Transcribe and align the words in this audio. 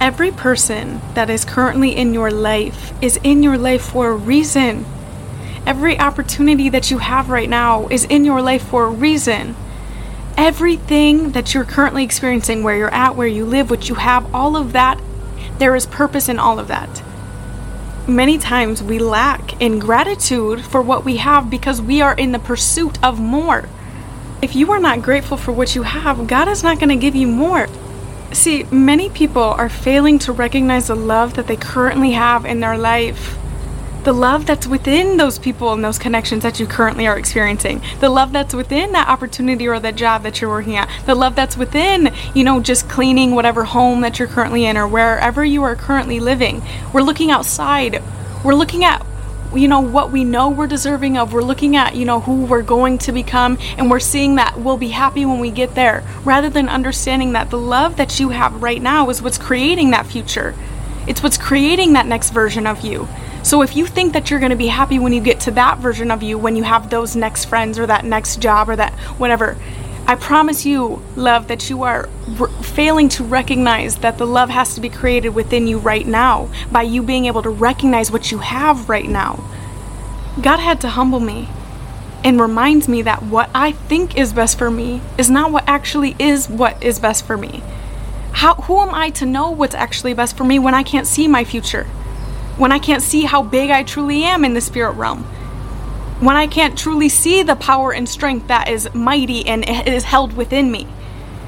Every 0.00 0.30
person 0.30 1.00
that 1.14 1.28
is 1.28 1.44
currently 1.44 1.96
in 1.96 2.14
your 2.14 2.30
life 2.30 2.92
is 3.02 3.18
in 3.24 3.42
your 3.42 3.58
life 3.58 3.82
for 3.82 4.10
a 4.10 4.14
reason. 4.14 4.86
Every 5.66 5.98
opportunity 5.98 6.68
that 6.68 6.88
you 6.90 6.98
have 6.98 7.28
right 7.30 7.48
now 7.48 7.88
is 7.88 8.04
in 8.04 8.24
your 8.24 8.40
life 8.40 8.62
for 8.62 8.84
a 8.84 8.90
reason. 8.90 9.56
Everything 10.36 11.32
that 11.32 11.52
you're 11.52 11.64
currently 11.64 12.04
experiencing, 12.04 12.62
where 12.62 12.76
you're 12.76 12.94
at, 12.94 13.16
where 13.16 13.26
you 13.26 13.44
live, 13.44 13.70
what 13.70 13.88
you 13.88 13.96
have, 13.96 14.32
all 14.32 14.56
of 14.56 14.72
that, 14.72 15.00
there 15.58 15.74
is 15.74 15.84
purpose 15.84 16.28
in 16.28 16.38
all 16.38 16.60
of 16.60 16.68
that. 16.68 17.02
Many 18.06 18.38
times 18.38 18.80
we 18.80 19.00
lack 19.00 19.60
in 19.60 19.80
gratitude 19.80 20.64
for 20.64 20.80
what 20.80 21.04
we 21.04 21.16
have 21.16 21.50
because 21.50 21.82
we 21.82 22.00
are 22.00 22.14
in 22.14 22.30
the 22.30 22.38
pursuit 22.38 23.02
of 23.02 23.18
more. 23.18 23.68
If 24.40 24.54
you 24.54 24.70
are 24.70 24.78
not 24.78 25.02
grateful 25.02 25.36
for 25.36 25.50
what 25.50 25.74
you 25.74 25.82
have, 25.82 26.28
God 26.28 26.46
is 26.46 26.62
not 26.62 26.78
going 26.78 26.90
to 26.90 26.96
give 26.96 27.16
you 27.16 27.26
more. 27.26 27.66
See, 28.32 28.64
many 28.64 29.08
people 29.08 29.42
are 29.42 29.68
failing 29.68 30.18
to 30.20 30.32
recognize 30.32 30.88
the 30.88 30.94
love 30.94 31.34
that 31.34 31.46
they 31.46 31.56
currently 31.56 32.12
have 32.12 32.44
in 32.44 32.60
their 32.60 32.76
life. 32.76 33.38
The 34.04 34.12
love 34.12 34.46
that's 34.46 34.66
within 34.66 35.16
those 35.16 35.38
people 35.38 35.72
and 35.72 35.84
those 35.84 35.98
connections 35.98 36.42
that 36.42 36.60
you 36.60 36.66
currently 36.66 37.06
are 37.06 37.18
experiencing. 37.18 37.82
The 38.00 38.08
love 38.08 38.32
that's 38.32 38.54
within 38.54 38.92
that 38.92 39.08
opportunity 39.08 39.66
or 39.66 39.80
that 39.80 39.96
job 39.96 40.22
that 40.22 40.40
you're 40.40 40.50
working 40.50 40.76
at. 40.76 40.88
The 41.04 41.14
love 41.14 41.34
that's 41.34 41.56
within, 41.56 42.14
you 42.34 42.44
know, 42.44 42.60
just 42.60 42.88
cleaning 42.88 43.34
whatever 43.34 43.64
home 43.64 44.02
that 44.02 44.18
you're 44.18 44.28
currently 44.28 44.66
in 44.66 44.76
or 44.76 44.86
wherever 44.86 45.44
you 45.44 45.62
are 45.62 45.74
currently 45.74 46.20
living. 46.20 46.62
We're 46.92 47.02
looking 47.02 47.30
outside. 47.30 48.02
We're 48.44 48.54
looking 48.54 48.84
at 48.84 49.04
you 49.54 49.68
know 49.68 49.80
what 49.80 50.10
we 50.10 50.24
know 50.24 50.50
we're 50.50 50.66
deserving 50.66 51.16
of. 51.16 51.32
We're 51.32 51.42
looking 51.42 51.76
at 51.76 51.96
you 51.96 52.04
know 52.04 52.20
who 52.20 52.44
we're 52.44 52.62
going 52.62 52.98
to 52.98 53.12
become 53.12 53.58
and 53.76 53.90
we're 53.90 54.00
seeing 54.00 54.36
that 54.36 54.58
we'll 54.58 54.76
be 54.76 54.88
happy 54.88 55.24
when 55.24 55.38
we 55.38 55.50
get 55.50 55.74
there 55.74 56.04
rather 56.24 56.50
than 56.50 56.68
understanding 56.68 57.32
that 57.32 57.50
the 57.50 57.58
love 57.58 57.96
that 57.96 58.20
you 58.20 58.30
have 58.30 58.62
right 58.62 58.80
now 58.80 59.08
is 59.10 59.22
what's 59.22 59.38
creating 59.38 59.90
that 59.90 60.06
future. 60.06 60.54
It's 61.06 61.22
what's 61.22 61.38
creating 61.38 61.94
that 61.94 62.06
next 62.06 62.30
version 62.30 62.66
of 62.66 62.82
you. 62.82 63.08
So 63.42 63.62
if 63.62 63.76
you 63.76 63.86
think 63.86 64.12
that 64.12 64.30
you're 64.30 64.40
going 64.40 64.50
to 64.50 64.56
be 64.56 64.66
happy 64.66 64.98
when 64.98 65.12
you 65.12 65.22
get 65.22 65.40
to 65.40 65.50
that 65.52 65.78
version 65.78 66.10
of 66.10 66.22
you 66.22 66.36
when 66.36 66.56
you 66.56 66.64
have 66.64 66.90
those 66.90 67.16
next 67.16 67.46
friends 67.46 67.78
or 67.78 67.86
that 67.86 68.04
next 68.04 68.40
job 68.40 68.68
or 68.68 68.76
that 68.76 68.92
whatever 69.16 69.56
I 70.08 70.14
promise 70.14 70.64
you, 70.64 71.02
love, 71.16 71.48
that 71.48 71.68
you 71.68 71.82
are 71.82 72.08
failing 72.62 73.10
to 73.10 73.24
recognize 73.24 73.96
that 73.96 74.16
the 74.16 74.26
love 74.26 74.48
has 74.48 74.74
to 74.74 74.80
be 74.80 74.88
created 74.88 75.34
within 75.34 75.66
you 75.66 75.76
right 75.78 76.06
now 76.06 76.48
by 76.72 76.80
you 76.80 77.02
being 77.02 77.26
able 77.26 77.42
to 77.42 77.50
recognize 77.50 78.10
what 78.10 78.32
you 78.32 78.38
have 78.38 78.88
right 78.88 79.06
now. 79.06 79.44
God 80.40 80.60
had 80.60 80.80
to 80.80 80.88
humble 80.88 81.20
me 81.20 81.50
and 82.24 82.40
reminds 82.40 82.88
me 82.88 83.02
that 83.02 83.22
what 83.22 83.50
I 83.54 83.72
think 83.72 84.16
is 84.16 84.32
best 84.32 84.56
for 84.56 84.70
me 84.70 85.02
is 85.18 85.28
not 85.28 85.52
what 85.52 85.64
actually 85.66 86.16
is 86.18 86.48
what 86.48 86.82
is 86.82 86.98
best 86.98 87.26
for 87.26 87.36
me. 87.36 87.62
How, 88.32 88.54
who 88.54 88.80
am 88.80 88.94
I 88.94 89.10
to 89.10 89.26
know 89.26 89.50
what's 89.50 89.74
actually 89.74 90.14
best 90.14 90.38
for 90.38 90.44
me 90.44 90.58
when 90.58 90.74
I 90.74 90.84
can't 90.84 91.06
see 91.06 91.28
my 91.28 91.44
future? 91.44 91.84
When 92.56 92.72
I 92.72 92.78
can't 92.78 93.02
see 93.02 93.24
how 93.24 93.42
big 93.42 93.68
I 93.68 93.82
truly 93.82 94.24
am 94.24 94.42
in 94.42 94.54
the 94.54 94.62
spirit 94.62 94.92
realm? 94.92 95.26
When 96.20 96.36
I 96.36 96.46
can't 96.46 96.76
truly 96.76 97.08
see 97.08 97.42
the 97.42 97.56
power 97.56 97.92
and 97.92 98.08
strength 98.08 98.48
that 98.48 98.68
is 98.68 98.92
mighty 98.94 99.46
and 99.46 99.68
is 99.68 100.04
held 100.04 100.36
within 100.36 100.70
me? 100.70 100.86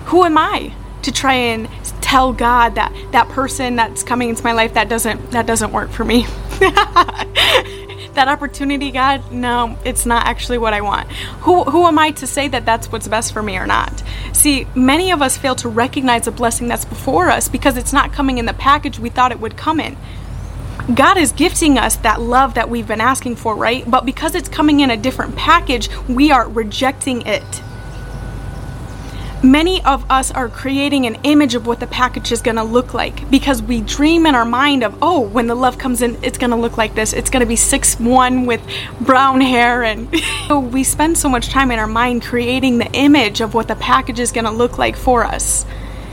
Who 0.06 0.24
am 0.24 0.38
I 0.38 0.72
to 1.02 1.12
try 1.12 1.34
and 1.34 1.68
tell 2.00 2.32
God 2.32 2.74
that 2.74 2.92
that 3.12 3.28
person 3.28 3.76
that's 3.76 4.02
coming 4.02 4.28
into 4.28 4.44
my 4.44 4.52
life 4.52 4.74
that 4.74 4.88
doesn't 4.88 5.30
that 5.32 5.46
doesn't 5.46 5.72
work 5.72 5.90
for 5.90 6.04
me? 6.04 6.26
that 6.60 8.26
opportunity, 8.28 8.90
God, 8.90 9.32
no, 9.32 9.78
it's 9.84 10.06
not 10.06 10.26
actually 10.26 10.58
what 10.58 10.72
I 10.72 10.80
want. 10.80 11.10
Who 11.42 11.64
who 11.64 11.86
am 11.86 11.98
I 11.98 12.12
to 12.12 12.26
say 12.26 12.48
that 12.48 12.64
that's 12.64 12.92
what's 12.92 13.08
best 13.08 13.32
for 13.32 13.42
me 13.42 13.56
or 13.56 13.66
not? 13.66 14.02
See, 14.32 14.66
many 14.74 15.10
of 15.10 15.20
us 15.22 15.36
fail 15.36 15.54
to 15.56 15.68
recognize 15.68 16.24
the 16.24 16.30
blessing 16.30 16.68
that's 16.68 16.84
before 16.84 17.28
us 17.30 17.48
because 17.48 17.76
it's 17.76 17.92
not 17.92 18.12
coming 18.12 18.38
in 18.38 18.46
the 18.46 18.54
package 18.54 18.98
we 18.98 19.10
thought 19.10 19.32
it 19.32 19.40
would 19.40 19.56
come 19.56 19.80
in. 19.80 19.96
God 20.94 21.18
is 21.18 21.32
gifting 21.32 21.78
us 21.78 21.96
that 21.96 22.20
love 22.20 22.54
that 22.54 22.68
we've 22.68 22.86
been 22.86 23.00
asking 23.00 23.36
for, 23.36 23.54
right? 23.54 23.88
But 23.88 24.04
because 24.04 24.34
it's 24.34 24.48
coming 24.48 24.80
in 24.80 24.90
a 24.90 24.96
different 24.96 25.36
package, 25.36 25.88
we 26.08 26.30
are 26.30 26.48
rejecting 26.48 27.22
it. 27.26 27.62
Many 29.42 29.82
of 29.84 30.04
us 30.10 30.30
are 30.30 30.50
creating 30.50 31.06
an 31.06 31.14
image 31.22 31.54
of 31.54 31.66
what 31.66 31.80
the 31.80 31.86
package 31.86 32.30
is 32.30 32.42
going 32.42 32.56
to 32.56 32.62
look 32.62 32.92
like 32.92 33.30
because 33.30 33.62
we 33.62 33.80
dream 33.80 34.26
in 34.26 34.34
our 34.34 34.44
mind 34.44 34.84
of, 34.84 34.98
oh, 35.00 35.20
when 35.20 35.46
the 35.46 35.54
love 35.54 35.78
comes 35.78 36.02
in, 36.02 36.22
it's 36.22 36.36
going 36.36 36.50
to 36.50 36.56
look 36.56 36.76
like 36.76 36.94
this. 36.94 37.14
It's 37.14 37.30
going 37.30 37.40
to 37.40 37.46
be 37.46 37.56
six 37.56 37.98
one 37.98 38.44
with 38.44 38.60
brown 39.00 39.40
hair. 39.40 39.82
And 39.82 40.14
so 40.46 40.60
we 40.60 40.84
spend 40.84 41.16
so 41.16 41.30
much 41.30 41.48
time 41.48 41.70
in 41.70 41.78
our 41.78 41.86
mind 41.86 42.22
creating 42.22 42.76
the 42.76 42.92
image 42.92 43.40
of 43.40 43.54
what 43.54 43.66
the 43.66 43.76
package 43.76 44.20
is 44.20 44.30
going 44.30 44.44
to 44.44 44.50
look 44.50 44.76
like 44.76 44.94
for 44.94 45.24
us. 45.24 45.64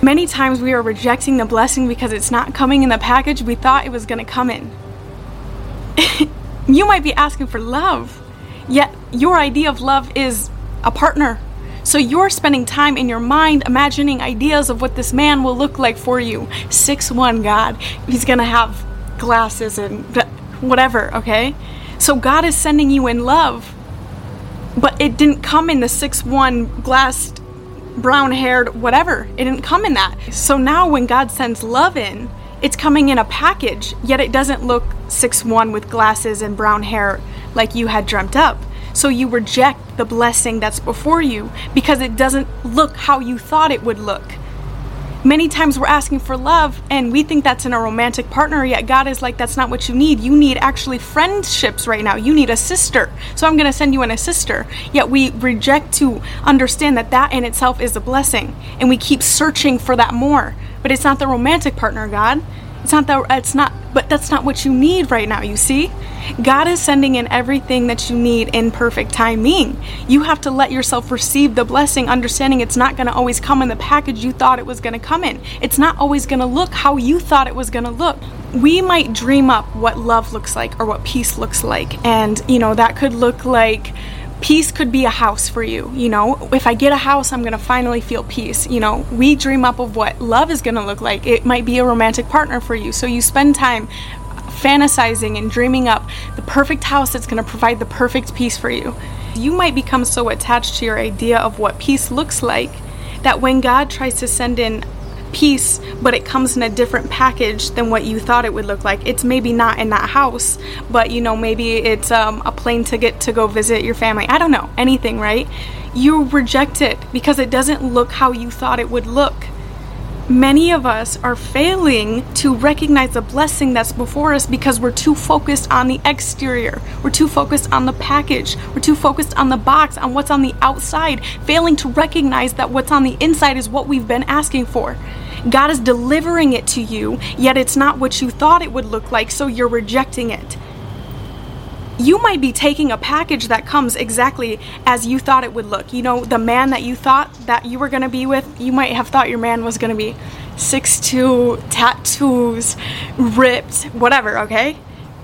Many 0.07 0.25
times 0.25 0.61
we 0.61 0.71
are 0.71 0.81
rejecting 0.81 1.35
the 1.35 1.43
blessing 1.43 1.85
because 1.85 2.13
it's 2.13 2.31
not 2.31 2.53
coming 2.53 2.81
in 2.81 2.87
the 2.87 2.97
package 2.97 3.41
we 3.41 3.55
thought 3.55 3.85
it 3.85 3.91
was 3.91 4.05
going 4.05 4.25
to 4.25 4.31
come 4.31 4.49
in. 4.49 4.71
you 6.65 6.87
might 6.87 7.03
be 7.03 7.11
asking 7.11 7.47
for 7.47 7.59
love, 7.59 8.21
yet 8.69 8.95
your 9.11 9.37
idea 9.37 9.69
of 9.69 9.81
love 9.81 10.09
is 10.15 10.49
a 10.81 10.91
partner. 10.91 11.41
So 11.83 11.97
you're 11.97 12.29
spending 12.29 12.63
time 12.63 12.95
in 12.95 13.09
your 13.09 13.19
mind 13.19 13.63
imagining 13.65 14.21
ideas 14.21 14.69
of 14.69 14.79
what 14.79 14.95
this 14.95 15.11
man 15.11 15.43
will 15.43 15.57
look 15.57 15.77
like 15.77 15.97
for 15.97 16.21
you. 16.21 16.47
Six 16.69 17.11
one 17.11 17.41
God. 17.41 17.75
He's 18.07 18.23
going 18.23 18.39
to 18.39 18.45
have 18.45 18.85
glasses 19.17 19.77
and 19.77 20.05
whatever, 20.61 21.13
okay? 21.15 21.53
So 21.99 22.15
God 22.15 22.45
is 22.45 22.55
sending 22.55 22.91
you 22.91 23.07
in 23.07 23.25
love. 23.25 23.75
But 24.77 25.01
it 25.01 25.17
didn't 25.17 25.41
come 25.41 25.69
in 25.69 25.81
the 25.81 25.89
six 25.89 26.23
one 26.23 26.79
glassed 26.79 27.41
brown 27.97 28.31
haired, 28.31 28.75
whatever. 28.75 29.27
It 29.37 29.43
didn't 29.43 29.63
come 29.63 29.85
in 29.85 29.93
that. 29.95 30.15
So 30.31 30.57
now 30.57 30.87
when 30.89 31.05
God 31.05 31.31
sends 31.31 31.63
love 31.63 31.97
in, 31.97 32.29
it's 32.61 32.75
coming 32.75 33.09
in 33.09 33.17
a 33.17 33.25
package, 33.25 33.93
yet 34.03 34.19
it 34.19 34.31
doesn't 34.31 34.63
look 34.63 34.83
six 35.09 35.43
one 35.45 35.71
with 35.71 35.89
glasses 35.89 36.41
and 36.41 36.57
brown 36.57 36.83
hair 36.83 37.19
like 37.53 37.75
you 37.75 37.87
had 37.87 38.05
dreamt 38.05 38.35
up. 38.35 38.57
So 38.93 39.09
you 39.09 39.27
reject 39.27 39.97
the 39.97 40.05
blessing 40.05 40.59
that's 40.59 40.79
before 40.79 41.21
you 41.21 41.51
because 41.75 42.01
it 42.01 42.15
doesn't 42.15 42.47
look 42.65 42.95
how 42.95 43.19
you 43.19 43.37
thought 43.37 43.71
it 43.71 43.83
would 43.83 43.99
look. 43.99 44.23
Many 45.23 45.47
times 45.47 45.79
we're 45.79 45.87
asking 45.87 46.19
for 46.19 46.37
love 46.37 46.79
and 46.89 47.11
we 47.11 47.23
think 47.23 47.43
that's 47.43 47.65
in 47.65 47.73
a 47.73 47.79
romantic 47.79 48.29
partner, 48.29 48.63
yet 48.63 48.85
God 48.85 49.07
is 49.07 49.21
like, 49.21 49.35
that's 49.35 49.57
not 49.57 49.69
what 49.69 49.89
you 49.89 49.95
need. 49.95 50.19
You 50.19 50.35
need 50.35 50.57
actually 50.57 50.99
friendships 50.99 51.87
right 51.87 52.03
now. 52.03 52.15
You 52.15 52.33
need 52.33 52.49
a 52.49 52.55
sister. 52.55 53.11
So 53.35 53.47
I'm 53.47 53.57
going 53.57 53.65
to 53.65 53.73
send 53.73 53.93
you 53.93 54.03
in 54.03 54.11
a 54.11 54.17
sister. 54.17 54.67
Yet 54.93 55.09
we 55.09 55.31
reject 55.31 55.93
to 55.95 56.21
understand 56.43 56.97
that 56.97 57.11
that 57.11 57.33
in 57.33 57.43
itself 57.45 57.81
is 57.81 57.95
a 57.95 57.99
blessing. 57.99 58.55
And 58.79 58.89
we 58.89 58.97
keep 58.97 59.23
searching 59.23 59.79
for 59.79 59.95
that 59.95 60.13
more. 60.13 60.55
But 60.81 60.91
it's 60.91 61.03
not 61.03 61.19
the 61.19 61.27
romantic 61.27 61.75
partner, 61.75 62.07
God. 62.07 62.43
It's 62.83 62.91
not 62.93 63.07
that, 63.07 63.25
it's 63.31 63.55
not, 63.55 63.73
but 63.97 64.09
that's 64.09 64.29
not 64.29 64.43
what 64.43 64.63
you 64.63 64.71
need 64.71 65.09
right 65.09 65.27
now, 65.27 65.41
you 65.41 65.57
see? 65.57 65.91
God 66.43 66.67
is 66.67 66.79
sending 66.79 67.15
in 67.15 67.27
everything 67.31 67.87
that 67.87 68.11
you 68.11 68.15
need 68.15 68.53
in 68.53 68.69
perfect 68.69 69.11
timing. 69.11 69.75
You 70.07 70.21
have 70.21 70.39
to 70.41 70.51
let 70.51 70.71
yourself 70.71 71.09
receive 71.09 71.55
the 71.55 71.65
blessing, 71.65 72.07
understanding 72.07 72.61
it's 72.61 72.77
not 72.77 72.95
going 72.95 73.07
to 73.07 73.13
always 73.13 73.39
come 73.39 73.63
in 73.63 73.69
the 73.69 73.75
package 73.77 74.23
you 74.23 74.33
thought 74.33 74.59
it 74.59 74.67
was 74.67 74.81
going 74.81 74.93
to 74.93 74.99
come 74.99 75.23
in. 75.23 75.41
It's 75.61 75.79
not 75.79 75.97
always 75.97 76.27
going 76.27 76.41
to 76.41 76.45
look 76.45 76.69
how 76.73 76.97
you 76.97 77.19
thought 77.19 77.47
it 77.47 77.55
was 77.55 77.71
going 77.71 77.85
to 77.85 77.89
look. 77.89 78.19
We 78.53 78.83
might 78.83 79.13
dream 79.13 79.49
up 79.49 79.65
what 79.75 79.97
love 79.97 80.31
looks 80.31 80.55
like 80.55 80.79
or 80.79 80.85
what 80.85 81.03
peace 81.03 81.39
looks 81.39 81.63
like, 81.63 81.97
and 82.05 82.39
you 82.47 82.59
know, 82.59 82.75
that 82.75 82.97
could 82.97 83.15
look 83.15 83.45
like 83.45 83.95
peace 84.41 84.71
could 84.71 84.91
be 84.91 85.05
a 85.05 85.09
house 85.09 85.49
for 85.49 85.63
you. 85.63 85.91
You 85.93 86.09
know, 86.09 86.49
if 86.53 86.67
I 86.67 86.73
get 86.73 86.91
a 86.91 86.97
house, 86.97 87.31
I'm 87.31 87.41
to 87.53 87.57
finally 87.57 88.01
feel 88.01 88.23
peace. 88.23 88.67
You 88.67 88.79
know, 88.79 89.05
we 89.11 89.35
dream 89.35 89.65
up 89.65 89.79
of 89.79 89.95
what 89.95 90.21
love 90.21 90.51
is 90.51 90.61
to 90.75 90.85
look 90.85 91.01
like. 91.01 91.25
It 91.25 91.45
might 91.45 91.65
be 91.65 91.79
a 91.79 91.85
romantic 91.85 92.27
partner 92.27 92.59
for 92.61 92.75
you. 92.75 92.91
So 92.91 93.07
you 93.07 93.21
spend 93.21 93.55
time 93.55 93.87
fantasizing 94.57 95.37
and 95.37 95.51
dreaming 95.51 95.87
up 95.87 96.07
the 96.35 96.41
perfect 96.41 96.83
house 96.83 97.13
that's 97.13 97.27
to 97.41 97.47
provide 97.47 97.79
the 97.79 97.85
perfect 97.85 98.33
peace 98.35 98.57
for 98.57 98.69
you. 98.69 98.95
You 99.35 99.51
might 99.51 99.75
become 99.75 100.03
so 100.03 100.29
attached 100.29 100.77
to 100.77 100.85
your 100.85 100.97
idea 100.97 101.37
of 101.37 101.59
what 101.59 101.79
peace 101.79 102.09
looks 102.09 102.41
like 102.41 102.71
that 103.21 103.39
when 103.39 103.61
God 103.61 103.89
tries 103.89 104.15
to 104.15 104.27
send 104.27 104.59
in 104.59 104.83
peace, 105.31 105.79
but 106.01 106.13
it 106.13 106.25
comes 106.25 106.55
in 106.55 106.63
a 106.63 106.69
different 106.69 107.09
package 107.09 107.71
than 107.71 107.89
what 107.89 108.03
you 108.03 108.19
thought 108.19 108.45
it 108.45 108.53
would 108.53 108.65
look 108.65 108.83
like. 108.83 109.05
It's 109.05 109.23
maybe 109.23 109.53
not 109.53 109.79
in 109.79 109.89
that 109.89 110.09
house, 110.09 110.57
but 110.89 111.11
you 111.11 111.21
know, 111.21 111.35
maybe 111.35 111.77
it's 111.77 112.11
um, 112.11 112.41
a 112.45 112.51
plane 112.51 112.83
ticket 112.83 113.19
to 113.21 113.31
go 113.31 113.47
visit 113.47 113.83
your 113.83 113.95
family. 113.95 114.25
I 114.27 114.37
don't 114.37 114.51
know, 114.51 114.69
anything, 114.77 115.19
right? 115.19 115.47
You 115.93 116.25
reject 116.25 116.81
it 116.81 116.97
because 117.11 117.39
it 117.39 117.49
doesn't 117.49 117.83
look 117.83 118.11
how 118.11 118.31
you 118.31 118.51
thought 118.51 118.79
it 118.79 118.89
would 118.89 119.07
look. 119.07 119.47
Many 120.29 120.73
of 120.73 120.85
us 120.85 121.15
are 121.23 121.37
failing 121.37 122.33
to 122.33 122.53
recognize 122.53 123.13
the 123.13 123.21
blessing 123.21 123.71
that's 123.71 123.93
before 123.93 124.33
us 124.33 124.45
because 124.45 124.77
we're 124.77 124.91
too 124.91 125.15
focused 125.15 125.71
on 125.71 125.87
the 125.87 126.01
exterior. 126.03 126.81
We're 127.01 127.11
too 127.11 127.29
focused 127.29 127.71
on 127.71 127.85
the 127.85 127.93
package. 127.93 128.57
We're 128.75 128.81
too 128.81 128.97
focused 128.97 129.37
on 129.37 129.47
the 129.47 129.55
box, 129.55 129.97
on 129.97 130.13
what's 130.13 130.29
on 130.29 130.41
the 130.41 130.53
outside, 130.61 131.23
failing 131.45 131.77
to 131.77 131.87
recognize 131.87 132.55
that 132.55 132.69
what's 132.71 132.91
on 132.91 133.03
the 133.03 133.15
inside 133.21 133.55
is 133.55 133.69
what 133.69 133.87
we've 133.87 134.05
been 134.05 134.23
asking 134.23 134.65
for. 134.65 134.97
God 135.49 135.71
is 135.71 135.79
delivering 135.79 136.53
it 136.53 136.67
to 136.67 136.81
you, 136.81 137.19
yet 137.37 137.57
it's 137.57 137.77
not 137.77 137.97
what 137.97 138.21
you 138.21 138.29
thought 138.29 138.61
it 138.61 138.71
would 138.71 138.85
look 138.85 139.11
like, 139.11 139.31
so 139.31 139.47
you're 139.47 139.67
rejecting 139.67 140.29
it 140.29 140.57
you 141.99 142.19
might 142.19 142.39
be 142.39 142.51
taking 142.51 142.91
a 142.91 142.97
package 142.97 143.47
that 143.47 143.65
comes 143.65 143.95
exactly 143.95 144.59
as 144.85 145.07
you 145.07 145.19
thought 145.19 145.43
it 145.43 145.53
would 145.53 145.65
look. 145.65 145.93
You 145.93 146.03
know, 146.03 146.23
the 146.23 146.37
man 146.37 146.69
that 146.69 146.83
you 146.83 146.95
thought 146.95 147.33
that 147.45 147.65
you 147.65 147.79
were 147.79 147.89
going 147.89 148.03
to 148.03 148.09
be 148.09 148.25
with, 148.25 148.61
you 148.61 148.71
might 148.71 148.93
have 148.93 149.07
thought 149.07 149.29
your 149.29 149.39
man 149.39 149.63
was 149.63 149.77
going 149.77 149.89
to 149.89 149.97
be 149.97 150.15
6'2, 150.55 151.63
tattoos, 151.69 152.75
ripped, 153.17 153.85
whatever, 153.85 154.39
okay? 154.39 154.77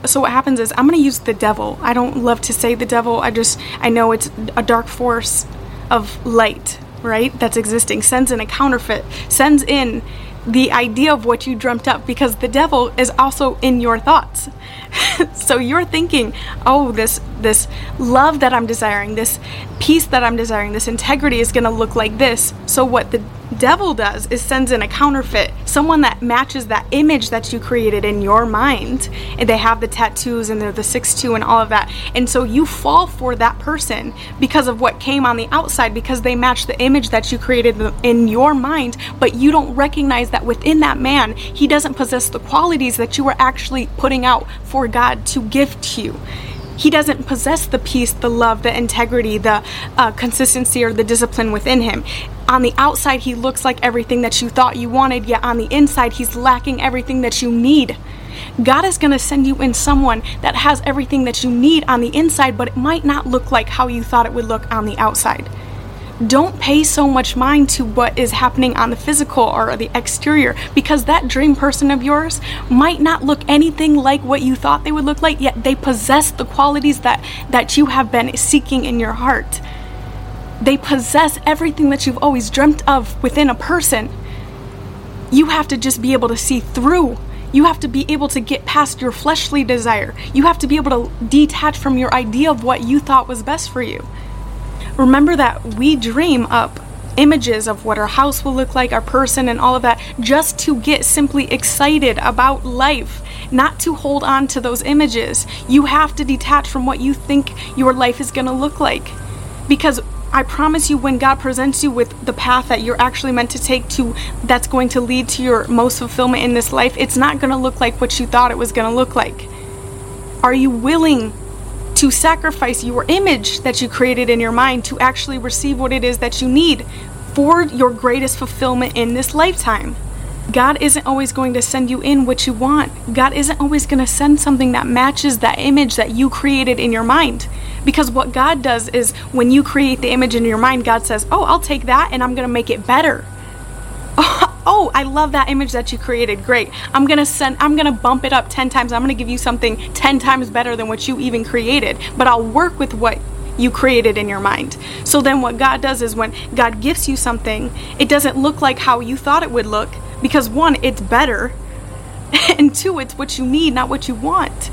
So 0.05 0.21
what 0.21 0.31
happens 0.31 0.59
is 0.59 0.73
I'm 0.75 0.87
going 0.87 0.99
to 0.99 1.03
use 1.03 1.19
the 1.19 1.33
devil. 1.33 1.77
I 1.81 1.93
don't 1.93 2.17
love 2.17 2.41
to 2.41 2.53
say 2.53 2.75
the 2.75 2.85
devil. 2.85 3.19
I 3.19 3.31
just 3.31 3.59
I 3.79 3.89
know 3.89 4.11
it's 4.11 4.29
a 4.57 4.63
dark 4.63 4.87
force 4.87 5.45
of 5.89 6.25
light, 6.25 6.79
right? 7.03 7.37
That's 7.39 7.57
existing. 7.57 8.01
Sends 8.01 8.31
in 8.31 8.39
a 8.39 8.45
counterfeit. 8.45 9.05
Sends 9.29 9.63
in 9.63 10.01
the 10.45 10.71
idea 10.71 11.13
of 11.13 11.25
what 11.25 11.47
you 11.47 11.55
dreamt 11.55 11.87
up 11.87 12.05
because 12.05 12.35
the 12.37 12.47
devil 12.47 12.89
is 12.97 13.11
also 13.17 13.57
in 13.61 13.79
your 13.79 13.97
thoughts. 13.97 14.49
so 15.33 15.57
you're 15.57 15.85
thinking, 15.85 16.33
"Oh, 16.65 16.91
this 16.91 17.21
this 17.39 17.67
love 17.97 18.39
that 18.41 18.53
I'm 18.53 18.65
desiring, 18.65 19.15
this 19.15 19.39
peace 19.79 20.05
that 20.07 20.23
I'm 20.23 20.35
desiring, 20.35 20.73
this 20.73 20.87
integrity 20.87 21.39
is 21.39 21.51
going 21.51 21.63
to 21.63 21.69
look 21.69 21.95
like 21.95 22.17
this." 22.17 22.53
So 22.65 22.83
what 22.83 23.11
the 23.11 23.23
devil 23.57 23.93
does 23.93 24.27
is 24.27 24.41
sends 24.41 24.71
in 24.71 24.81
a 24.81 24.87
counterfeit, 24.87 25.53
someone 25.73 26.01
that 26.01 26.21
matches 26.21 26.67
that 26.67 26.85
image 26.91 27.31
that 27.31 27.51
you 27.51 27.59
created 27.59 28.05
in 28.05 28.21
your 28.21 28.45
mind. 28.45 29.09
And 29.39 29.49
they 29.49 29.57
have 29.57 29.81
the 29.81 29.87
tattoos 29.87 30.51
and 30.51 30.61
they're 30.61 30.71
the 30.71 30.83
six 30.83 31.15
two 31.15 31.33
and 31.33 31.43
all 31.43 31.59
of 31.59 31.69
that. 31.69 31.91
And 32.13 32.29
so 32.29 32.43
you 32.43 32.65
fall 32.65 33.07
for 33.07 33.35
that 33.35 33.57
person 33.57 34.13
because 34.39 34.67
of 34.67 34.79
what 34.79 34.99
came 34.99 35.25
on 35.25 35.35
the 35.35 35.47
outside 35.51 35.93
because 35.93 36.21
they 36.21 36.35
match 36.35 36.67
the 36.67 36.79
image 36.79 37.09
that 37.09 37.31
you 37.31 37.39
created 37.39 37.81
in 38.03 38.27
your 38.27 38.53
mind, 38.53 38.97
but 39.19 39.33
you 39.33 39.51
don't 39.51 39.73
recognize 39.75 40.29
that 40.29 40.45
within 40.45 40.79
that 40.81 40.99
man, 40.99 41.35
he 41.35 41.67
doesn't 41.67 41.95
possess 41.95 42.29
the 42.29 42.39
qualities 42.39 42.97
that 42.97 43.17
you 43.17 43.23
were 43.23 43.35
actually 43.39 43.87
putting 43.97 44.25
out 44.25 44.47
for 44.63 44.87
God 44.87 45.25
to 45.27 45.41
give 45.41 45.79
to 45.81 46.01
you 46.01 46.19
he 46.75 46.89
doesn't 46.89 47.25
possess 47.25 47.67
the 47.67 47.79
peace, 47.79 48.13
the 48.13 48.29
love, 48.29 48.63
the 48.63 48.75
integrity, 48.75 49.37
the 49.37 49.63
uh, 49.97 50.11
consistency, 50.11 50.83
or 50.83 50.91
the 50.91 51.03
discipline 51.03 51.51
within 51.51 51.81
him. 51.81 52.03
On 52.47 52.61
the 52.61 52.73
outside, 52.77 53.21
he 53.21 53.35
looks 53.35 53.65
like 53.65 53.79
everything 53.81 54.21
that 54.21 54.41
you 54.41 54.49
thought 54.49 54.75
you 54.75 54.89
wanted, 54.89 55.25
yet 55.25 55.43
on 55.43 55.57
the 55.57 55.67
inside, 55.71 56.13
he's 56.13 56.35
lacking 56.35 56.81
everything 56.81 57.21
that 57.21 57.41
you 57.41 57.51
need. 57.51 57.97
God 58.61 58.85
is 58.85 58.97
going 58.97 59.11
to 59.11 59.19
send 59.19 59.47
you 59.47 59.61
in 59.61 59.73
someone 59.73 60.21
that 60.41 60.55
has 60.55 60.81
everything 60.85 61.23
that 61.23 61.43
you 61.43 61.51
need 61.51 61.83
on 61.87 62.01
the 62.01 62.15
inside, 62.15 62.57
but 62.57 62.69
it 62.69 62.77
might 62.77 63.05
not 63.05 63.25
look 63.25 63.51
like 63.51 63.69
how 63.69 63.87
you 63.87 64.03
thought 64.03 64.25
it 64.25 64.33
would 64.33 64.45
look 64.45 64.71
on 64.71 64.85
the 64.85 64.97
outside 64.97 65.49
don't 66.27 66.59
pay 66.59 66.83
so 66.83 67.07
much 67.07 67.35
mind 67.35 67.69
to 67.69 67.83
what 67.83 68.17
is 68.17 68.31
happening 68.31 68.75
on 68.77 68.89
the 68.91 68.95
physical 68.95 69.43
or 69.43 69.75
the 69.75 69.89
exterior 69.95 70.55
because 70.75 71.05
that 71.05 71.27
dream 71.27 71.55
person 71.55 71.89
of 71.89 72.03
yours 72.03 72.39
might 72.69 73.01
not 73.01 73.23
look 73.23 73.41
anything 73.47 73.95
like 73.95 74.21
what 74.23 74.41
you 74.41 74.55
thought 74.55 74.83
they 74.83 74.91
would 74.91 75.05
look 75.05 75.21
like 75.21 75.41
yet 75.41 75.63
they 75.63 75.75
possess 75.75 76.31
the 76.31 76.45
qualities 76.45 77.01
that 77.01 77.23
that 77.49 77.77
you 77.77 77.87
have 77.87 78.11
been 78.11 78.35
seeking 78.37 78.85
in 78.85 78.99
your 78.99 79.13
heart 79.13 79.59
they 80.63 80.77
possess 80.77 81.39
everything 81.45 81.89
that 81.89 82.07
you've 82.07 82.17
always 82.23 82.49
dreamt 82.49 82.87
of 82.87 83.21
within 83.21 83.49
a 83.49 83.55
person 83.55 84.09
you 85.31 85.47
have 85.47 85.67
to 85.67 85.77
just 85.77 86.01
be 86.01 86.13
able 86.13 86.27
to 86.27 86.37
see 86.37 86.59
through 86.59 87.17
you 87.53 87.65
have 87.65 87.79
to 87.81 87.87
be 87.87 88.05
able 88.09 88.27
to 88.29 88.39
get 88.39 88.65
past 88.65 88.99
your 88.99 89.11
fleshly 89.11 89.63
desire. 89.63 90.15
You 90.33 90.47
have 90.47 90.57
to 90.57 90.67
be 90.67 90.75
able 90.75 91.07
to 91.07 91.25
detach 91.25 91.77
from 91.77 91.99
your 91.99 92.11
idea 92.13 92.49
of 92.49 92.63
what 92.63 92.81
you 92.81 92.99
thought 92.99 93.27
was 93.27 93.43
best 93.43 93.69
for 93.69 93.83
you. 93.83 94.05
Remember 94.97 95.35
that 95.35 95.75
we 95.75 95.95
dream 95.95 96.47
up 96.47 96.79
images 97.15 97.67
of 97.67 97.85
what 97.85 97.99
our 97.99 98.07
house 98.07 98.43
will 98.43 98.55
look 98.55 98.73
like, 98.73 98.91
our 98.91 99.01
person, 99.01 99.47
and 99.47 99.59
all 99.59 99.75
of 99.75 99.83
that, 99.83 100.01
just 100.19 100.57
to 100.57 100.81
get 100.81 101.05
simply 101.05 101.45
excited 101.51 102.17
about 102.17 102.65
life, 102.65 103.21
not 103.51 103.79
to 103.81 103.93
hold 103.93 104.23
on 104.23 104.47
to 104.47 104.59
those 104.59 104.81
images. 104.81 105.45
You 105.69 105.85
have 105.85 106.15
to 106.15 106.25
detach 106.25 106.67
from 106.67 106.87
what 106.87 107.01
you 107.01 107.13
think 107.13 107.51
your 107.77 107.93
life 107.93 108.19
is 108.19 108.31
going 108.31 108.47
to 108.47 108.51
look 108.51 108.79
like. 108.79 109.11
Because 109.67 109.99
I 110.33 110.43
promise 110.43 110.89
you, 110.89 110.97
when 110.97 111.19
God 111.19 111.35
presents 111.39 111.83
you 111.83 111.91
with 111.91 112.25
the 112.25 112.33
path 112.33 112.67
that 112.69 112.81
you're 112.81 112.99
actually 112.99 113.31
meant 113.31 113.51
to 113.51 113.59
take 113.59 113.87
to, 113.89 114.15
that's 114.43 114.67
going 114.67 114.89
to 114.89 115.01
lead 115.01 115.29
to 115.29 115.43
your 115.43 115.67
most 115.67 115.99
fulfillment 115.99 116.43
in 116.43 116.53
this 116.53 116.73
life, 116.73 116.95
it's 116.97 117.15
not 117.15 117.39
going 117.39 117.51
to 117.51 117.57
look 117.57 117.79
like 117.79 118.01
what 118.01 118.19
you 118.19 118.25
thought 118.25 118.51
it 118.51 118.57
was 118.57 118.71
going 118.71 118.89
to 118.89 118.95
look 118.95 119.15
like. 119.15 119.47
Are 120.43 120.53
you 120.53 120.69
willing 120.69 121.31
to 121.95 122.11
sacrifice 122.11 122.83
your 122.83 123.05
image 123.07 123.61
that 123.61 123.81
you 123.81 123.87
created 123.87 124.29
in 124.29 124.39
your 124.39 124.51
mind 124.51 124.83
to 124.85 124.99
actually 124.99 125.37
receive 125.37 125.79
what 125.79 125.93
it 125.93 126.03
is 126.03 126.17
that 126.17 126.41
you 126.41 126.49
need 126.49 126.85
for 127.33 127.63
your 127.63 127.91
greatest 127.91 128.37
fulfillment 128.37 128.95
in 128.95 129.13
this 129.13 129.33
lifetime. 129.33 129.95
God 130.51 130.81
isn't 130.81 131.05
always 131.05 131.31
going 131.31 131.53
to 131.53 131.61
send 131.61 131.89
you 131.89 132.01
in 132.01 132.25
what 132.25 132.45
you 132.45 132.53
want. 132.53 133.13
God 133.13 133.33
isn't 133.33 133.59
always 133.59 133.85
going 133.85 133.99
to 133.99 134.07
send 134.07 134.39
something 134.39 134.73
that 134.73 134.85
matches 134.85 135.39
that 135.39 135.57
image 135.57 135.95
that 135.95 136.11
you 136.11 136.29
created 136.29 136.79
in 136.79 136.91
your 136.91 137.03
mind. 137.03 137.47
Because 137.85 138.11
what 138.11 138.33
God 138.33 138.61
does 138.61 138.89
is 138.89 139.11
when 139.31 139.51
you 139.51 139.63
create 139.63 140.01
the 140.01 140.09
image 140.09 140.35
in 140.35 140.45
your 140.45 140.57
mind, 140.57 140.83
God 140.83 141.05
says, 141.05 141.25
Oh, 141.31 141.43
I'll 141.43 141.59
take 141.59 141.85
that 141.85 142.09
and 142.11 142.21
I'm 142.21 142.35
going 142.35 142.47
to 142.47 142.53
make 142.53 142.69
it 142.69 142.85
better. 142.85 143.25
oh, 144.17 144.91
I 144.93 145.03
love 145.03 145.31
that 145.31 145.49
image 145.49 145.71
that 145.71 145.91
you 145.91 145.97
created. 145.97 146.43
Great. 146.43 146.69
I'm 146.93 147.05
going 147.07 147.17
to 147.17 147.25
send 147.25 147.57
I'm 147.59 147.75
going 147.75 147.85
to 147.85 147.91
bump 147.91 148.25
it 148.25 148.33
up 148.33 148.47
10 148.49 148.69
times. 148.69 148.91
I'm 148.91 149.01
going 149.01 149.15
to 149.15 149.19
give 149.19 149.29
you 149.29 149.37
something 149.37 149.77
10 149.93 150.19
times 150.19 150.49
better 150.49 150.75
than 150.75 150.87
what 150.87 151.07
you 151.07 151.19
even 151.19 151.43
created. 151.43 151.97
But 152.17 152.27
I'll 152.27 152.43
work 152.43 152.77
with 152.77 152.93
what 152.93 153.17
you 153.57 153.71
created 153.71 154.17
in 154.17 154.27
your 154.27 154.39
mind. 154.39 154.77
So 155.03 155.21
then 155.21 155.41
what 155.41 155.57
God 155.57 155.81
does 155.81 156.01
is 156.01 156.15
when 156.15 156.33
God 156.53 156.81
gifts 156.81 157.07
you 157.07 157.15
something, 157.15 157.71
it 157.97 158.09
doesn't 158.09 158.37
look 158.37 158.61
like 158.61 158.79
how 158.79 158.99
you 158.99 159.15
thought 159.15 159.43
it 159.43 159.51
would 159.51 159.65
look 159.67 159.89
because 160.23 160.49
one, 160.49 160.77
it's 160.81 160.99
better, 160.99 161.51
and 162.57 162.73
two, 162.73 162.97
it's 162.97 163.15
what 163.15 163.37
you 163.37 163.45
need, 163.45 163.75
not 163.75 163.89
what 163.89 164.07
you 164.07 164.15
want. 164.15 164.71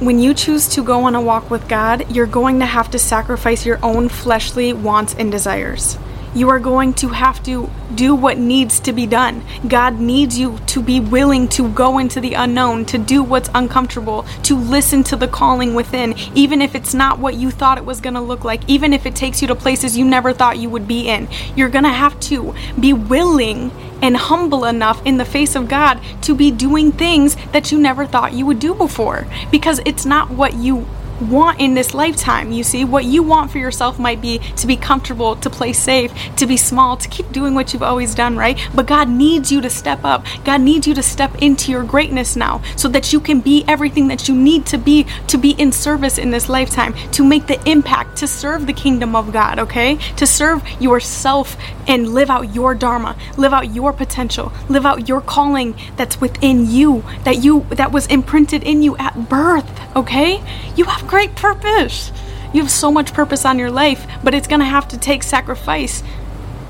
When 0.00 0.18
you 0.18 0.34
choose 0.34 0.66
to 0.70 0.82
go 0.82 1.04
on 1.04 1.14
a 1.14 1.20
walk 1.20 1.48
with 1.48 1.68
God, 1.68 2.10
you're 2.10 2.26
going 2.26 2.58
to 2.58 2.66
have 2.66 2.90
to 2.90 2.98
sacrifice 2.98 3.64
your 3.64 3.78
own 3.80 4.08
fleshly 4.08 4.72
wants 4.72 5.14
and 5.14 5.30
desires 5.30 5.96
you 6.34 6.50
are 6.50 6.58
going 6.58 6.92
to 6.94 7.08
have 7.08 7.42
to 7.44 7.70
do 7.94 8.14
what 8.14 8.38
needs 8.38 8.80
to 8.80 8.92
be 8.92 9.06
done. 9.06 9.42
God 9.68 10.00
needs 10.00 10.38
you 10.38 10.58
to 10.66 10.82
be 10.82 11.00
willing 11.00 11.48
to 11.48 11.68
go 11.70 11.98
into 11.98 12.20
the 12.20 12.34
unknown, 12.34 12.84
to 12.86 12.98
do 12.98 13.22
what's 13.22 13.50
uncomfortable, 13.54 14.24
to 14.42 14.56
listen 14.56 15.02
to 15.04 15.16
the 15.16 15.28
calling 15.28 15.74
within, 15.74 16.14
even 16.34 16.60
if 16.60 16.74
it's 16.74 16.94
not 16.94 17.18
what 17.18 17.34
you 17.34 17.50
thought 17.50 17.78
it 17.78 17.84
was 17.84 18.00
going 18.00 18.14
to 18.14 18.20
look 18.20 18.44
like, 18.44 18.68
even 18.68 18.92
if 18.92 19.06
it 19.06 19.14
takes 19.14 19.40
you 19.40 19.48
to 19.48 19.54
places 19.54 19.96
you 19.96 20.04
never 20.04 20.32
thought 20.32 20.58
you 20.58 20.68
would 20.70 20.88
be 20.88 21.08
in. 21.08 21.28
You're 21.54 21.68
going 21.68 21.84
to 21.84 21.90
have 21.90 22.18
to 22.20 22.54
be 22.78 22.92
willing 22.92 23.70
and 24.02 24.16
humble 24.16 24.64
enough 24.64 25.04
in 25.06 25.16
the 25.16 25.24
face 25.24 25.54
of 25.54 25.68
God 25.68 26.00
to 26.22 26.34
be 26.34 26.50
doing 26.50 26.92
things 26.92 27.36
that 27.52 27.72
you 27.72 27.78
never 27.78 28.04
thought 28.06 28.32
you 28.32 28.44
would 28.44 28.58
do 28.58 28.74
before 28.74 29.26
because 29.50 29.80
it's 29.86 30.04
not 30.04 30.30
what 30.30 30.54
you 30.54 30.86
want 31.20 31.60
in 31.60 31.74
this 31.74 31.94
lifetime. 31.94 32.52
You 32.52 32.64
see, 32.64 32.84
what 32.84 33.04
you 33.04 33.22
want 33.22 33.50
for 33.50 33.58
yourself 33.58 33.98
might 33.98 34.20
be 34.20 34.38
to 34.56 34.66
be 34.66 34.76
comfortable, 34.76 35.36
to 35.36 35.50
play 35.50 35.72
safe, 35.72 36.12
to 36.36 36.46
be 36.46 36.56
small, 36.56 36.96
to 36.96 37.08
keep 37.08 37.30
doing 37.32 37.54
what 37.54 37.72
you've 37.72 37.82
always 37.82 38.14
done, 38.14 38.36
right? 38.36 38.58
But 38.74 38.86
God 38.86 39.08
needs 39.08 39.50
you 39.50 39.60
to 39.60 39.70
step 39.70 40.00
up. 40.04 40.24
God 40.44 40.60
needs 40.60 40.86
you 40.86 40.94
to 40.94 41.02
step 41.02 41.34
into 41.42 41.70
your 41.70 41.84
greatness 41.84 42.36
now 42.36 42.62
so 42.76 42.88
that 42.88 43.12
you 43.12 43.20
can 43.20 43.40
be 43.40 43.64
everything 43.66 44.08
that 44.08 44.28
you 44.28 44.34
need 44.34 44.66
to 44.66 44.78
be 44.78 45.06
to 45.28 45.38
be 45.38 45.50
in 45.52 45.72
service 45.72 46.18
in 46.18 46.30
this 46.30 46.48
lifetime, 46.48 46.94
to 47.12 47.24
make 47.24 47.46
the 47.46 47.62
impact, 47.68 48.16
to 48.18 48.26
serve 48.26 48.66
the 48.66 48.72
kingdom 48.72 49.14
of 49.14 49.32
God, 49.32 49.58
okay? 49.58 49.96
To 50.16 50.26
serve 50.26 50.66
yourself 50.80 51.56
and 51.86 52.08
live 52.08 52.30
out 52.30 52.54
your 52.54 52.74
dharma, 52.74 53.16
live 53.36 53.52
out 53.52 53.74
your 53.74 53.92
potential, 53.92 54.52
live 54.68 54.86
out 54.86 55.08
your 55.08 55.20
calling 55.20 55.74
that's 55.96 56.20
within 56.20 56.70
you, 56.70 57.04
that 57.24 57.42
you 57.42 57.66
that 57.70 57.92
was 57.92 58.06
imprinted 58.06 58.62
in 58.62 58.82
you 58.82 58.96
at 58.96 59.28
birth, 59.28 59.96
okay? 59.96 60.42
You 60.76 60.84
great 61.04 61.34
purpose. 61.36 62.12
You 62.52 62.62
have 62.62 62.70
so 62.70 62.90
much 62.90 63.12
purpose 63.12 63.44
on 63.44 63.58
your 63.58 63.70
life, 63.70 64.06
but 64.22 64.34
it's 64.34 64.46
going 64.46 64.60
to 64.60 64.66
have 64.66 64.88
to 64.88 64.98
take 64.98 65.22
sacrifice. 65.22 66.02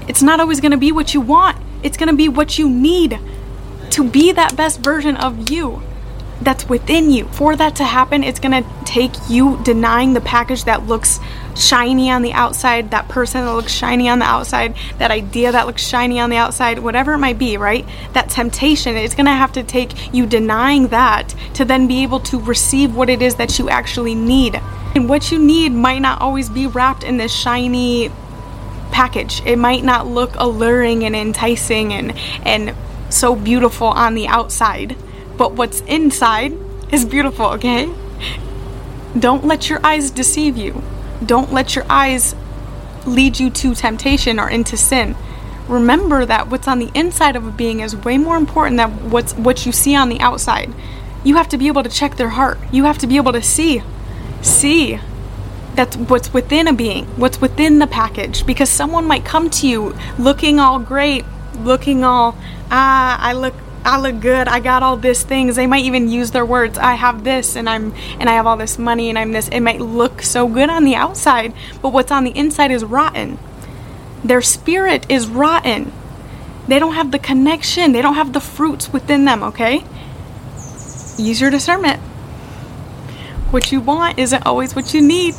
It's 0.08 0.22
not 0.22 0.40
always 0.40 0.60
going 0.60 0.72
to 0.72 0.78
be 0.78 0.92
what 0.92 1.14
you 1.14 1.20
want. 1.20 1.56
It's 1.82 1.96
going 1.96 2.08
to 2.08 2.16
be 2.16 2.28
what 2.28 2.58
you 2.58 2.68
need 2.68 3.18
to 3.90 4.08
be 4.08 4.32
that 4.32 4.56
best 4.56 4.80
version 4.80 5.16
of 5.16 5.50
you 5.50 5.82
that's 6.40 6.68
within 6.68 7.10
you. 7.10 7.26
For 7.28 7.56
that 7.56 7.76
to 7.76 7.84
happen, 7.84 8.22
it's 8.24 8.40
going 8.40 8.62
to 8.62 8.68
take 8.84 9.12
you 9.28 9.60
denying 9.62 10.14
the 10.14 10.20
package 10.20 10.64
that 10.64 10.86
looks 10.86 11.20
shiny 11.56 12.10
on 12.10 12.22
the 12.22 12.32
outside, 12.32 12.90
that 12.90 13.08
person 13.08 13.44
that 13.44 13.52
looks 13.52 13.72
shiny 13.72 14.08
on 14.08 14.18
the 14.18 14.24
outside, 14.24 14.74
that 14.98 15.10
idea 15.10 15.52
that 15.52 15.66
looks 15.66 15.86
shiny 15.86 16.18
on 16.18 16.30
the 16.30 16.36
outside, 16.36 16.78
whatever 16.80 17.14
it 17.14 17.18
might 17.18 17.38
be, 17.38 17.56
right? 17.56 17.86
That 18.12 18.30
temptation, 18.30 18.96
it's 18.96 19.14
going 19.14 19.26
to 19.26 19.32
have 19.32 19.52
to 19.52 19.62
take 19.62 20.12
you 20.12 20.26
denying 20.26 20.88
that 20.88 21.34
to 21.54 21.64
then 21.64 21.86
be 21.86 22.02
able 22.02 22.20
to 22.20 22.40
receive 22.40 22.94
what 22.94 23.08
it 23.08 23.22
is 23.22 23.36
that 23.36 23.58
you 23.58 23.70
actually 23.70 24.14
need. 24.14 24.60
And 24.94 25.08
what 25.08 25.30
you 25.30 25.38
need 25.38 25.72
might 25.72 26.00
not 26.00 26.20
always 26.20 26.48
be 26.48 26.66
wrapped 26.66 27.04
in 27.04 27.16
this 27.16 27.32
shiny 27.32 28.10
package. 28.90 29.42
It 29.44 29.58
might 29.58 29.82
not 29.82 30.06
look 30.06 30.34
alluring 30.36 31.04
and 31.04 31.16
enticing 31.16 31.92
and 31.92 32.16
and 32.44 32.74
so 33.10 33.34
beautiful 33.34 33.88
on 33.88 34.14
the 34.14 34.28
outside 34.28 34.96
but 35.36 35.52
what's 35.52 35.80
inside 35.82 36.52
is 36.92 37.04
beautiful, 37.04 37.46
okay? 37.46 37.92
Don't 39.18 39.44
let 39.44 39.68
your 39.68 39.84
eyes 39.84 40.10
deceive 40.10 40.56
you. 40.56 40.82
Don't 41.24 41.52
let 41.52 41.74
your 41.76 41.84
eyes 41.88 42.34
lead 43.06 43.38
you 43.38 43.50
to 43.50 43.74
temptation 43.74 44.38
or 44.38 44.48
into 44.48 44.76
sin. 44.76 45.16
Remember 45.68 46.26
that 46.26 46.48
what's 46.48 46.68
on 46.68 46.78
the 46.78 46.90
inside 46.94 47.36
of 47.36 47.46
a 47.46 47.50
being 47.50 47.80
is 47.80 47.96
way 47.96 48.18
more 48.18 48.36
important 48.36 48.76
than 48.76 49.10
what's 49.10 49.32
what 49.34 49.64
you 49.64 49.72
see 49.72 49.94
on 49.94 50.08
the 50.08 50.20
outside. 50.20 50.72
You 51.22 51.36
have 51.36 51.48
to 51.50 51.56
be 51.56 51.68
able 51.68 51.82
to 51.82 51.88
check 51.88 52.16
their 52.16 52.30
heart. 52.30 52.58
You 52.70 52.84
have 52.84 52.98
to 52.98 53.06
be 53.06 53.16
able 53.16 53.32
to 53.32 53.42
see. 53.42 53.82
See 54.42 55.00
that's 55.74 55.96
what's 55.96 56.32
within 56.32 56.68
a 56.68 56.72
being, 56.72 57.04
what's 57.16 57.40
within 57.40 57.78
the 57.78 57.86
package 57.86 58.46
because 58.46 58.70
someone 58.70 59.06
might 59.06 59.24
come 59.24 59.50
to 59.50 59.66
you 59.66 59.96
looking 60.18 60.60
all 60.60 60.78
great 60.78 61.24
looking 61.60 62.04
all 62.04 62.36
ah 62.70 63.18
I 63.20 63.32
look 63.32 63.54
I 63.84 64.00
look 64.00 64.20
good. 64.20 64.48
I 64.48 64.60
got 64.60 64.82
all 64.82 64.96
these 64.96 65.22
things. 65.22 65.56
They 65.56 65.66
might 65.66 65.84
even 65.84 66.08
use 66.08 66.30
their 66.30 66.46
words. 66.46 66.78
I 66.78 66.94
have 66.94 67.22
this 67.22 67.54
and 67.54 67.68
I'm 67.68 67.92
and 68.18 68.30
I 68.30 68.32
have 68.32 68.46
all 68.46 68.56
this 68.56 68.78
money 68.78 69.10
and 69.10 69.18
I'm 69.18 69.32
this. 69.32 69.48
It 69.48 69.60
might 69.60 69.80
look 69.80 70.22
so 70.22 70.48
good 70.48 70.70
on 70.70 70.84
the 70.84 70.94
outside, 70.94 71.52
but 71.82 71.92
what's 71.92 72.10
on 72.10 72.24
the 72.24 72.30
inside 72.30 72.70
is 72.70 72.82
rotten. 72.82 73.38
Their 74.24 74.40
spirit 74.40 75.04
is 75.10 75.28
rotten. 75.28 75.92
They 76.66 76.78
don't 76.78 76.94
have 76.94 77.10
the 77.10 77.18
connection. 77.18 77.92
They 77.92 78.00
don't 78.00 78.14
have 78.14 78.32
the 78.32 78.40
fruits 78.40 78.90
within 78.90 79.26
them, 79.26 79.42
okay? 79.42 79.84
Use 81.18 81.40
your 81.40 81.50
discernment. 81.50 82.00
What 83.50 83.70
you 83.70 83.82
want 83.82 84.18
isn't 84.18 84.46
always 84.46 84.74
what 84.74 84.94
you 84.94 85.02
need. 85.02 85.34